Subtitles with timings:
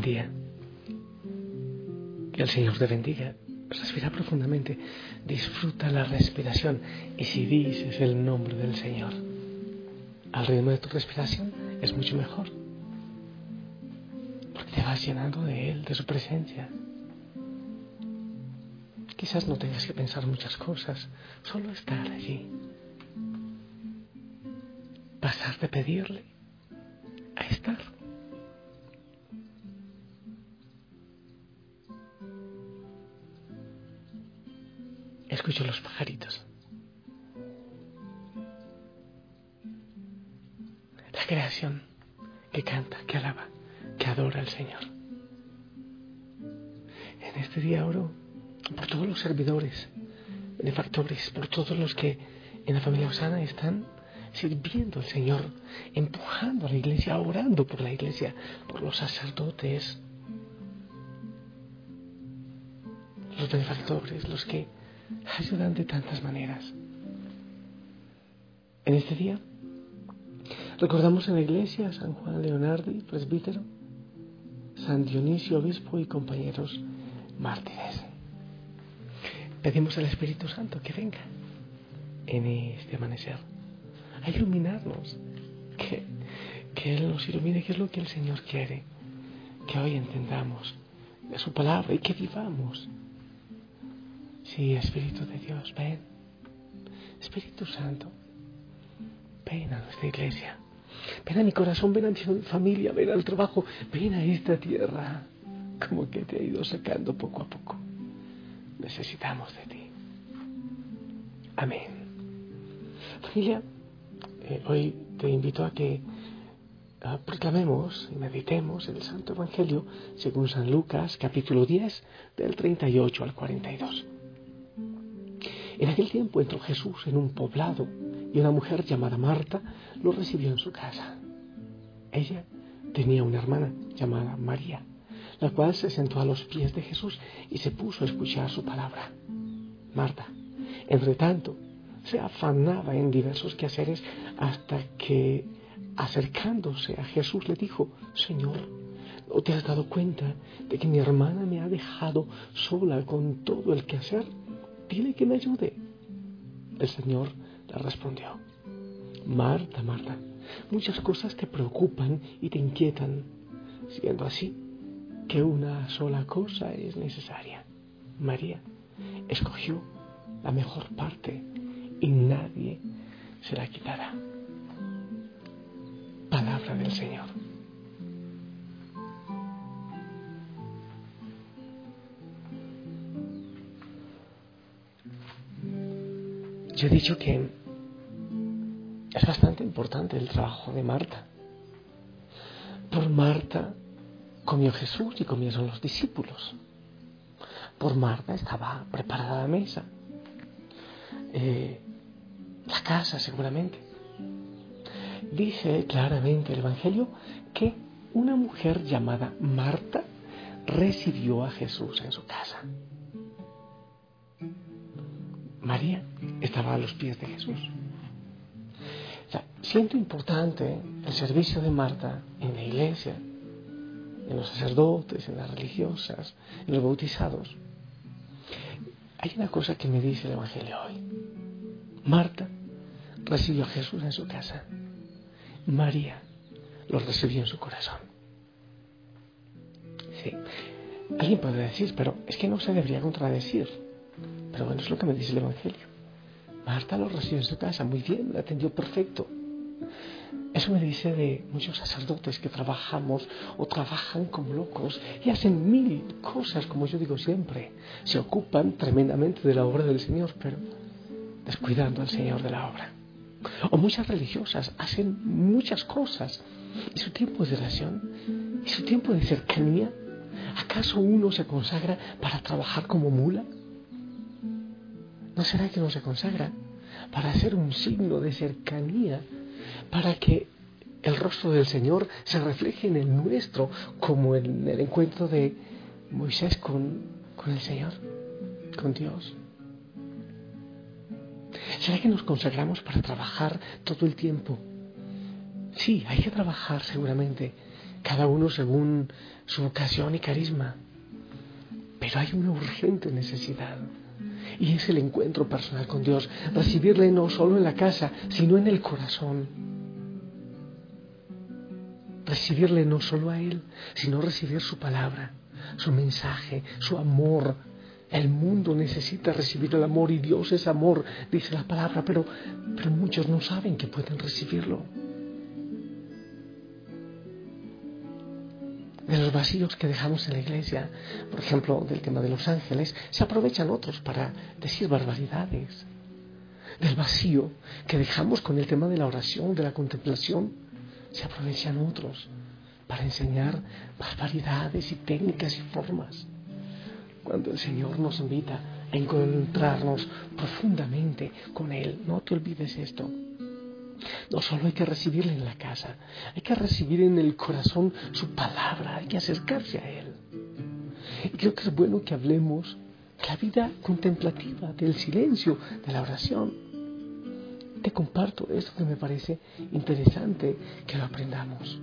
[0.00, 0.30] Día.
[2.32, 3.34] Que el Señor te bendiga.
[3.70, 4.78] Respira profundamente,
[5.26, 6.80] disfruta la respiración
[7.18, 9.12] y si dices el nombre del Señor
[10.32, 12.48] al ritmo de tu respiración es mucho mejor.
[14.54, 16.68] Porque te vas llenando de Él, de su presencia.
[19.16, 21.08] Quizás no tengas que pensar muchas cosas,
[21.42, 22.48] solo estar allí.
[25.20, 26.24] Pasar de pedirle
[27.34, 27.97] a estar.
[35.56, 36.44] Los pajaritos.
[41.12, 41.82] La creación
[42.52, 43.48] que canta, que alaba,
[43.98, 44.82] que adora al Señor.
[47.20, 48.12] En este día oro
[48.76, 49.88] por todos los servidores,
[50.58, 52.18] benefactores, por todos los que
[52.66, 53.86] en la familia Osana están
[54.32, 55.50] sirviendo al Señor,
[55.94, 58.34] empujando a la iglesia, orando por la iglesia,
[58.68, 60.00] por los sacerdotes,
[63.38, 64.68] los benefactores, los que
[65.38, 66.64] ayudan de tantas maneras.
[68.84, 69.38] En este día
[70.78, 73.62] recordamos en la iglesia a San Juan Leonardi, presbítero,
[74.86, 76.80] San Dionisio, obispo y compañeros
[77.38, 78.02] mártires.
[79.62, 81.18] Pedimos al Espíritu Santo que venga
[82.26, 83.36] en este amanecer
[84.22, 85.16] a iluminarnos,
[85.76, 86.04] que,
[86.74, 88.84] que Él nos ilumine, que es lo que el Señor quiere,
[89.66, 90.74] que hoy entendamos
[91.30, 92.88] de su palabra y que vivamos
[94.58, 96.00] Sí, Espíritu de Dios, ven.
[97.20, 98.10] Espíritu Santo,
[99.46, 100.58] ven a nuestra iglesia.
[101.24, 105.22] Ven a mi corazón, ven a mi familia, ven al trabajo, ven a esta tierra.
[105.88, 107.76] Como que te ha ido sacando poco a poco.
[108.80, 109.90] Necesitamos de ti.
[111.54, 111.90] Amén.
[113.22, 113.62] Familia,
[114.42, 116.00] eh, hoy te invito a que
[117.04, 119.86] uh, proclamemos y meditemos el Santo Evangelio
[120.16, 122.02] según San Lucas, capítulo 10,
[122.36, 124.17] del 38 al 42.
[125.78, 127.86] En aquel tiempo entró Jesús en un poblado
[128.32, 129.62] y una mujer llamada Marta
[130.02, 131.16] lo recibió en su casa.
[132.10, 132.44] Ella
[132.92, 134.82] tenía una hermana llamada María,
[135.40, 137.18] la cual se sentó a los pies de Jesús
[137.48, 139.12] y se puso a escuchar su palabra.
[139.94, 140.26] Marta,
[140.88, 141.56] entre tanto,
[142.04, 144.02] se afanaba en diversos quehaceres
[144.36, 145.46] hasta que,
[145.96, 148.68] acercándose a Jesús, le dijo, Señor,
[149.32, 150.34] ¿no te has dado cuenta
[150.68, 154.24] de que mi hermana me ha dejado sola con todo el quehacer?
[154.88, 155.74] Dile que me ayude.
[156.78, 157.28] El Señor
[157.68, 158.38] le respondió,
[159.26, 160.16] Marta, Marta,
[160.70, 163.24] muchas cosas te preocupan y te inquietan,
[163.88, 164.54] siendo así
[165.28, 167.64] que una sola cosa es necesaria.
[168.18, 168.60] María
[169.28, 169.80] escogió
[170.42, 171.42] la mejor parte
[172.00, 172.80] y nadie
[173.42, 174.14] se la quitará.
[176.30, 177.47] Palabra del Señor.
[186.78, 187.50] Yo he dicho que
[189.12, 191.24] es bastante importante el trabajo de Marta.
[192.88, 193.74] Por Marta
[194.44, 196.54] comió Jesús y comieron los discípulos.
[197.78, 199.82] Por Marta estaba preparada la mesa.
[201.32, 201.80] Eh,
[202.64, 203.80] la casa seguramente.
[205.32, 207.08] Dice claramente el Evangelio
[207.54, 207.74] que
[208.14, 210.04] una mujer llamada Marta
[210.64, 212.62] recibió a Jesús en su casa.
[215.68, 216.02] María
[216.40, 217.60] estaba a los pies de Jesús.
[219.60, 226.34] siento importante el servicio de Marta en la iglesia, en los sacerdotes, en las religiosas,
[226.66, 227.54] en los bautizados.
[229.18, 230.96] Hay una cosa que me dice el Evangelio hoy.
[232.04, 232.48] Marta
[233.24, 234.64] recibió a Jesús en su casa.
[235.66, 236.22] María
[236.88, 238.00] lo recibió en su corazón.
[240.22, 240.32] Sí.
[241.18, 243.87] Alguien puede decir, pero es que no se debería contradecir.
[244.52, 245.86] Pero bueno, es lo que me dice el Evangelio.
[246.66, 249.26] Marta lo recibió en su casa, muy bien, lo atendió perfecto.
[250.52, 253.28] Eso me dice de muchos sacerdotes que trabajamos
[253.58, 257.72] o trabajan como locos y hacen mil cosas, como yo digo siempre.
[258.04, 260.56] Se ocupan tremendamente de la obra del Señor, pero
[261.44, 262.92] descuidando al Señor de la obra.
[263.70, 266.42] O muchas religiosas hacen muchas cosas
[266.94, 269.90] y su tiempo de oración y su tiempo de cercanía.
[270.56, 273.44] ¿Acaso uno se consagra para trabajar como mula?
[275.38, 276.50] ¿No será que no se consagra
[277.12, 279.20] para hacer un signo de cercanía
[279.88, 280.48] para que
[281.04, 283.70] el rostro del Señor se refleje en el nuestro,
[284.00, 285.54] como en el encuentro de
[286.10, 287.02] Moisés con,
[287.36, 287.92] con el Señor,
[288.82, 289.36] con Dios.
[291.78, 294.58] ¿Será que nos consagramos para trabajar todo el tiempo?
[295.76, 297.52] Sí, hay que trabajar seguramente,
[298.02, 299.12] cada uno según
[299.46, 300.74] su vocación y carisma,
[302.00, 303.78] pero hay una urgente necesidad
[304.58, 308.66] y es el encuentro personal con Dios, recibirle no solo en la casa, sino en
[308.66, 309.68] el corazón
[312.28, 313.62] recibirle no solo a Él,
[313.94, 315.32] sino recibir su palabra,
[315.76, 317.56] su mensaje, su amor.
[318.10, 322.24] El mundo necesita recibir el amor y Dios es amor, dice la palabra, pero,
[322.76, 324.82] pero muchos no saben que pueden recibirlo.
[329.08, 330.90] De los vacíos que dejamos en la iglesia,
[331.30, 335.86] por ejemplo, del tema de los ángeles, se aprovechan otros para decir barbaridades.
[336.78, 337.50] Del vacío
[337.86, 340.52] que dejamos con el tema de la oración, de la contemplación,
[341.10, 342.28] se aprovechan otros
[342.86, 343.62] para enseñar
[343.98, 346.26] barbaridades y técnicas y formas.
[347.24, 348.60] Cuando el Señor nos invita
[348.92, 353.10] a encontrarnos profundamente con Él, no te olvides esto.
[354.30, 355.96] No solo hay que recibirle en la casa,
[356.34, 360.14] hay que recibir en el corazón su palabra, hay que acercarse a Él.
[361.24, 362.76] Y creo que es bueno que hablemos
[363.20, 366.68] de la vida contemplativa, del silencio, de la oración
[367.82, 369.38] te comparto esto que me parece
[369.72, 370.56] interesante
[370.86, 371.78] que lo aprendamos.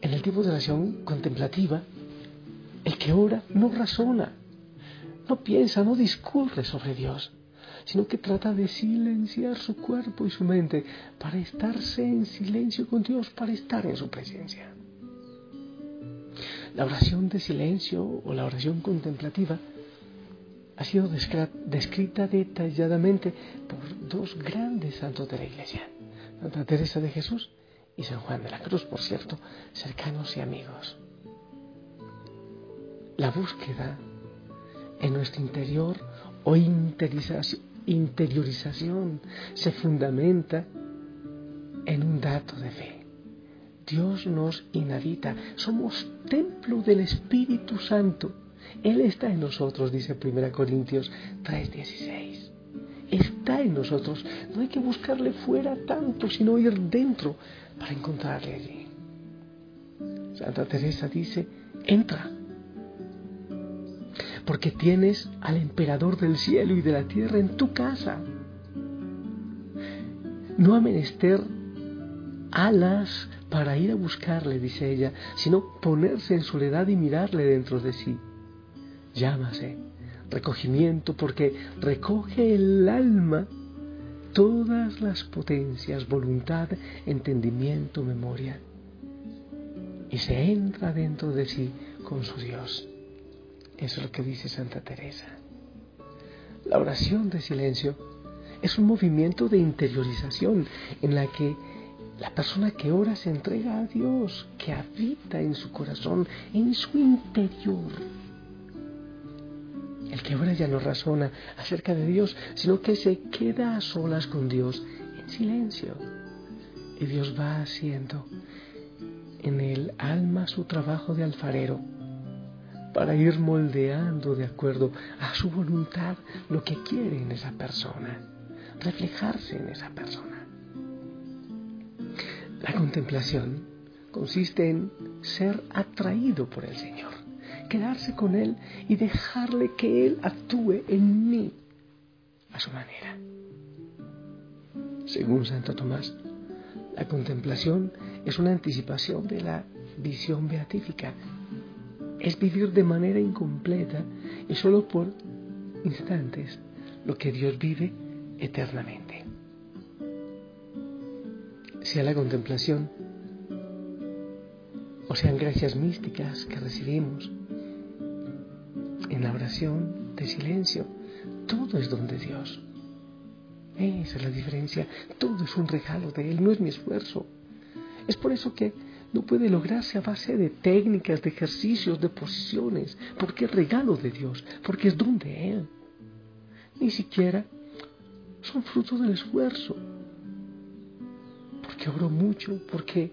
[0.00, 1.82] En el tipo de oración contemplativa,
[2.84, 4.32] el que ora no razona,
[5.28, 7.32] no piensa, no discurre sobre Dios,
[7.84, 10.84] sino que trata de silenciar su cuerpo y su mente
[11.18, 14.72] para estarse en silencio con Dios, para estar en su presencia.
[16.74, 19.58] La oración de silencio o la oración contemplativa
[20.76, 23.34] ha sido descrita detalladamente
[23.68, 25.88] por dos grandes santos de la Iglesia,
[26.40, 27.50] Santa Teresa de Jesús
[27.96, 29.38] y San Juan de la Cruz, por cierto,
[29.72, 30.96] cercanos y amigos.
[33.18, 33.98] La búsqueda
[35.00, 35.98] en nuestro interior
[36.44, 37.71] o interiorización
[39.54, 40.64] se fundamenta
[41.84, 43.04] en un dato de fe.
[43.86, 48.42] Dios nos inhabita, somos templo del Espíritu Santo
[48.82, 51.10] él está en nosotros, dice 1 Corintios
[51.44, 52.50] 3:16.
[53.10, 54.24] Está en nosotros.
[54.54, 57.36] No hay que buscarle fuera tanto, sino ir dentro
[57.78, 58.86] para encontrarle allí.
[60.34, 61.46] Santa Teresa dice,
[61.84, 62.30] entra,
[64.44, 68.18] porque tienes al emperador del cielo y de la tierra en tu casa.
[70.58, 71.40] No ha menester
[72.50, 77.92] alas para ir a buscarle, dice ella, sino ponerse en soledad y mirarle dentro de
[77.92, 78.18] sí
[79.14, 79.76] llámase
[80.30, 83.46] recogimiento porque recoge el alma
[84.32, 86.70] todas las potencias, voluntad,
[87.04, 88.58] entendimiento, memoria,
[90.10, 91.70] y se entra dentro de sí
[92.04, 92.88] con su Dios.
[93.82, 95.26] Eso es lo que dice Santa Teresa.
[96.66, 97.96] La oración de silencio
[98.62, 100.68] es un movimiento de interiorización
[101.02, 101.56] en la que
[102.20, 106.96] la persona que ora se entrega a Dios, que habita en su corazón, en su
[106.96, 107.90] interior
[110.12, 114.26] el que ahora ya no razona acerca de Dios, sino que se queda a solas
[114.26, 114.84] con Dios
[115.18, 115.96] en silencio.
[117.00, 118.26] Y Dios va haciendo
[119.42, 121.80] en el alma su trabajo de alfarero
[122.92, 126.16] para ir moldeando de acuerdo a su voluntad
[126.50, 128.20] lo que quiere en esa persona,
[128.80, 130.46] reflejarse en esa persona.
[132.60, 133.66] La contemplación
[134.10, 137.22] consiste en ser atraído por el Señor
[137.72, 138.56] quedarse con Él
[138.86, 141.52] y dejarle que Él actúe en mí
[142.52, 143.16] a su manera.
[145.06, 146.14] Según Santo Tomás,
[146.94, 147.90] la contemplación
[148.26, 149.64] es una anticipación de la
[149.96, 151.14] visión beatífica.
[152.22, 154.04] Es vivir de manera incompleta
[154.48, 155.12] y solo por
[155.82, 156.56] instantes
[157.04, 157.92] lo que Dios vive
[158.38, 159.24] eternamente.
[161.80, 162.88] Sea la contemplación
[165.08, 167.28] o sean gracias místicas que recibimos,
[169.10, 170.86] en la oración de silencio,
[171.48, 172.62] todo es don de Dios.
[173.76, 174.86] Esa es la diferencia.
[175.18, 177.26] Todo es un regalo de Él, no es mi esfuerzo.
[178.06, 178.72] Es por eso que
[179.12, 184.10] no puede lograrse a base de técnicas, de ejercicios, de posiciones, porque es regalo de
[184.10, 185.68] Dios, porque es don de Él.
[186.80, 187.44] Ni siquiera
[188.40, 189.76] son fruto del esfuerzo,
[191.62, 193.12] porque obró mucho, porque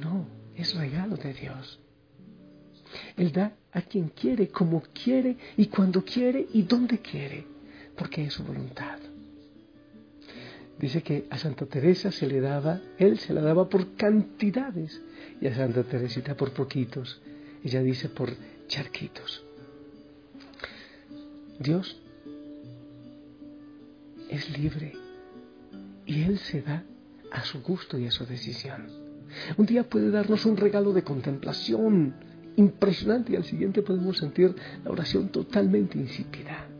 [0.00, 1.80] no, es regalo de Dios.
[3.16, 7.46] Él da a quien quiere, como quiere y cuando quiere y donde quiere,
[7.96, 8.98] porque es su voluntad.
[10.82, 15.00] Dice que a Santa Teresa se le daba, él se la daba por cantidades
[15.40, 17.22] y a Santa Teresita por poquitos.
[17.62, 18.30] Ella dice por
[18.66, 19.44] charquitos.
[21.60, 22.02] Dios
[24.28, 24.94] es libre
[26.04, 26.82] y Él se da
[27.30, 28.88] a su gusto y a su decisión.
[29.56, 32.12] Un día puede darnos un regalo de contemplación
[32.56, 36.71] impresionante y al siguiente podemos sentir la oración totalmente insípida.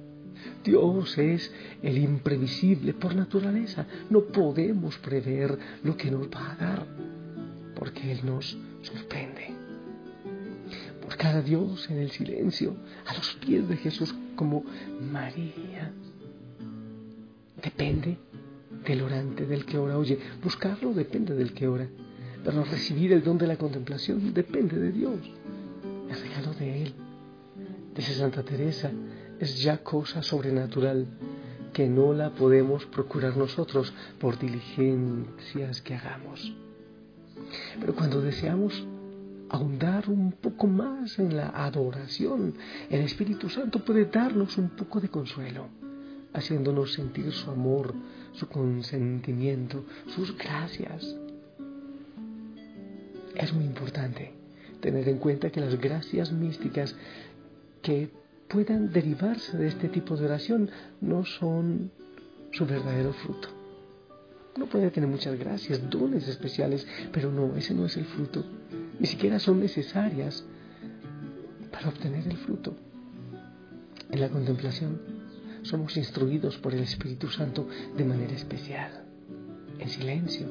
[0.64, 1.52] Dios es
[1.82, 3.86] el imprevisible por naturaleza.
[4.10, 6.86] No podemos prever lo que nos va a dar,
[7.74, 9.54] porque Él nos sorprende.
[11.04, 12.76] Buscar a Dios en el silencio,
[13.06, 14.64] a los pies de Jesús como
[15.12, 15.92] María.
[17.62, 18.18] Depende
[18.86, 19.98] del orante, del que ora.
[19.98, 21.88] Oye, buscarlo depende del que ora.
[22.44, 25.18] Pero recibir el don de la contemplación depende de Dios.
[26.10, 26.94] Es regalo de Él.
[27.94, 28.90] Dice Santa Teresa,
[29.42, 31.04] es ya cosa sobrenatural
[31.72, 36.54] que no la podemos procurar nosotros por diligencias que hagamos.
[37.80, 38.86] Pero cuando deseamos
[39.48, 42.54] ahondar un poco más en la adoración,
[42.88, 45.66] el Espíritu Santo puede darnos un poco de consuelo,
[46.32, 47.92] haciéndonos sentir su amor,
[48.34, 49.84] su consentimiento,
[50.14, 51.16] sus gracias.
[53.34, 54.34] Es muy importante
[54.80, 56.94] tener en cuenta que las gracias místicas
[57.82, 58.21] que
[58.52, 61.90] puedan derivarse de este tipo de oración no son
[62.52, 63.48] su verdadero fruto.
[64.54, 68.44] Uno puede tener muchas gracias, dones especiales, pero no, ese no es el fruto.
[69.00, 70.44] Ni siquiera son necesarias
[71.70, 72.76] para obtener el fruto.
[74.10, 75.00] En la contemplación
[75.62, 77.66] somos instruidos por el Espíritu Santo
[77.96, 79.04] de manera especial,
[79.78, 80.46] en silencio,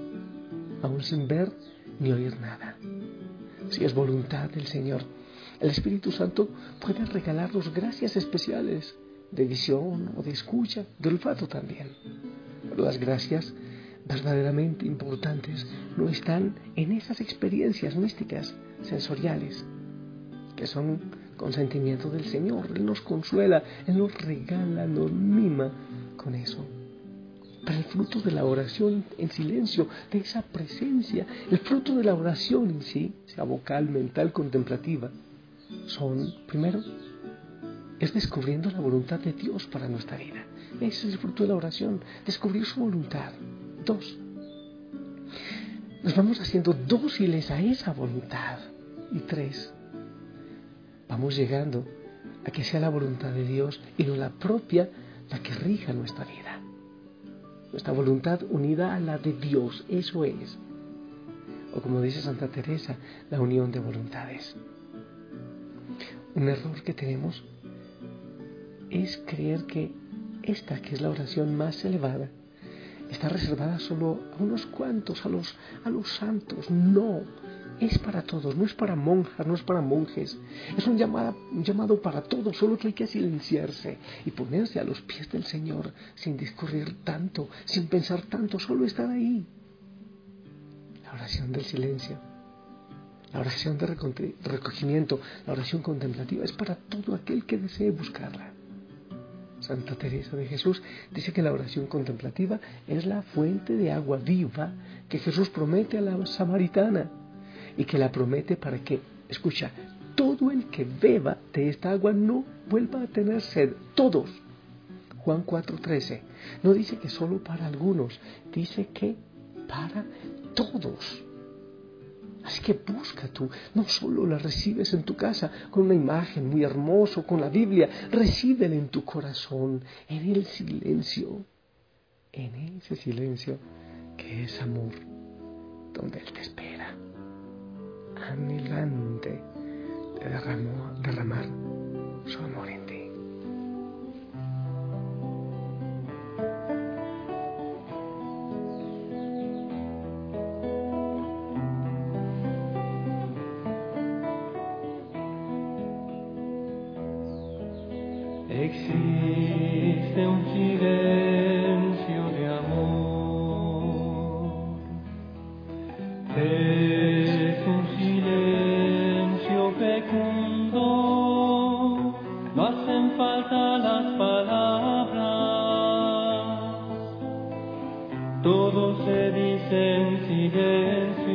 [0.82, 1.52] aún sin ver
[2.00, 2.76] ni oír nada.
[3.70, 5.04] Si es voluntad del Señor,
[5.62, 6.50] el Espíritu Santo
[6.80, 8.96] puede regalarnos gracias especiales
[9.32, 11.88] de visión o de escucha, de olfato también.
[12.68, 13.54] Pero las gracias
[14.06, 19.64] verdaderamente importantes no están en esas experiencias místicas, sensoriales,
[20.56, 21.00] que son
[21.38, 22.68] consentimiento del Señor.
[22.76, 25.72] Él nos consuela, Él nos regala, nos mima
[26.18, 26.66] con eso.
[27.64, 32.16] Pero el fruto de la oración en silencio, de esa presencia, el fruto de la
[32.16, 35.12] oración en sí, sea vocal, mental, contemplativa,
[35.88, 36.82] son, primero,
[38.00, 40.46] es descubriendo la voluntad de Dios para nuestra vida.
[40.80, 43.34] Ese es el fruto de la oración, descubrir su voluntad.
[43.86, 44.18] Dos,
[46.04, 48.58] nos vamos haciendo dóciles a esa voluntad.
[49.12, 49.72] Y tres,
[51.08, 51.86] vamos llegando
[52.46, 54.90] a que sea la voluntad de Dios y no la propia
[55.30, 56.60] la que rija nuestra vida.
[57.72, 60.58] Nuestra voluntad unida a la de Dios, eso es.
[61.74, 62.96] O como dice Santa Teresa,
[63.30, 64.56] la unión de voluntades.
[66.34, 67.44] Un error que tenemos
[68.90, 69.92] es creer que
[70.44, 72.30] esta, que es la oración más elevada,
[73.10, 76.70] está reservada solo a unos cuantos, a los, a los santos.
[76.72, 77.22] No,
[77.82, 80.38] es para todos, no es para monjas, no es para monjes.
[80.78, 84.86] Es un llamado, un llamado para todos, solo que hay que silenciarse y ponerse a
[84.86, 89.46] los pies del Señor sin discurrir tanto, sin pensar tanto, solo estar ahí.
[91.04, 92.31] La oración del silencio
[93.34, 98.52] la oración de recogimiento, la oración contemplativa es para todo aquel que desee buscarla.
[99.62, 104.74] Santa Teresa de Jesús dice que la oración contemplativa es la fuente de agua viva
[105.08, 107.10] que Jesús promete a la samaritana
[107.78, 109.72] y que la promete para que, escucha,
[110.16, 114.30] todo el que beba de esta agua no vuelva a tener sed, todos.
[115.20, 116.22] Juan 4:13
[116.64, 118.20] no dice que solo para algunos,
[118.52, 119.16] dice que
[119.68, 120.04] para
[120.56, 121.24] todos.
[122.44, 126.64] Así que busca tú, no solo la recibes en tu casa con una imagen muy
[126.64, 131.46] hermosa, con la Biblia, recíbela en tu corazón, en el silencio,
[132.32, 133.58] en ese silencio
[134.18, 134.94] que es amor,
[135.94, 136.96] donde Él te espera,
[138.16, 139.42] anhelante
[140.20, 140.30] de
[141.04, 141.61] derramar
[178.42, 181.31] todo se dice en silencio.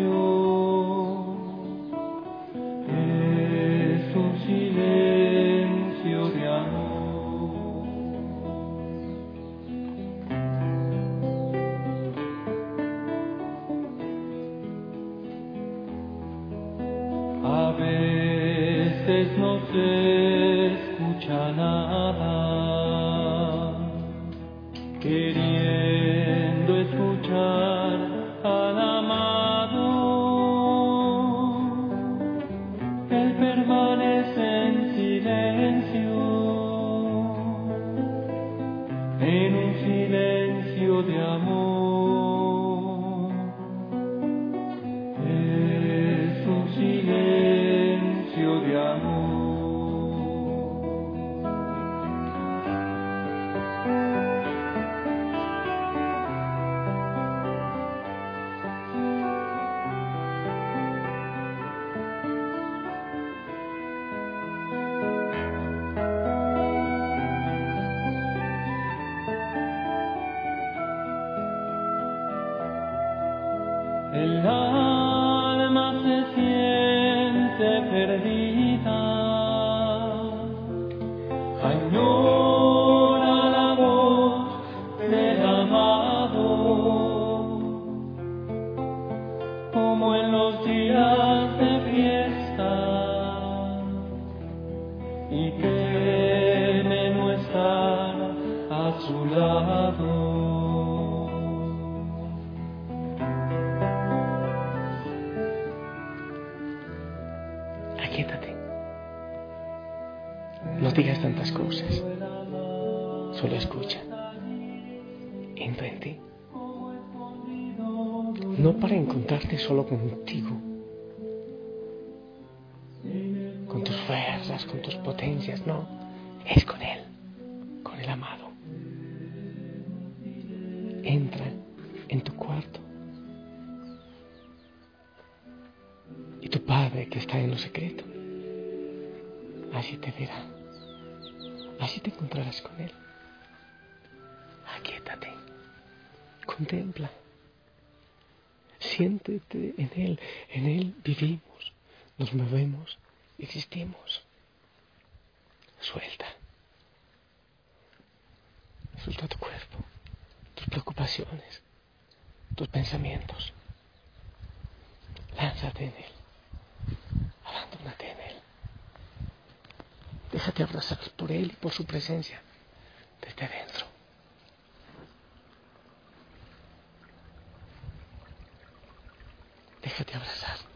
[74.16, 79.15] El alma se siente perdida,
[108.16, 108.56] Aquíétate.
[110.80, 112.02] No digas tantas cosas.
[113.38, 114.00] Solo escucha.
[115.54, 116.18] Entra en ti.
[118.56, 120.48] No para encontrarte solo contigo.
[123.68, 125.66] Con tus fuerzas, con tus potencias.
[125.66, 125.86] No.
[140.12, 140.28] Te
[141.80, 142.92] así te encontrarás con Él.
[144.78, 145.32] Aquíétate,
[146.44, 147.10] contempla,
[148.78, 151.72] siéntete en Él, en Él vivimos,
[152.18, 152.98] nos movemos,
[153.38, 154.22] existimos.
[155.80, 156.26] Suelta,
[159.04, 159.78] suelta tu cuerpo,
[160.54, 161.62] tus preocupaciones,
[162.54, 163.52] tus pensamientos.
[165.36, 166.12] Lánzate en Él.
[167.44, 168.36] Abandónate en Él.
[170.46, 172.40] Déjate abrazar por Él y por su presencia
[173.20, 173.84] desde adentro.
[179.82, 180.75] Déjate abrazar.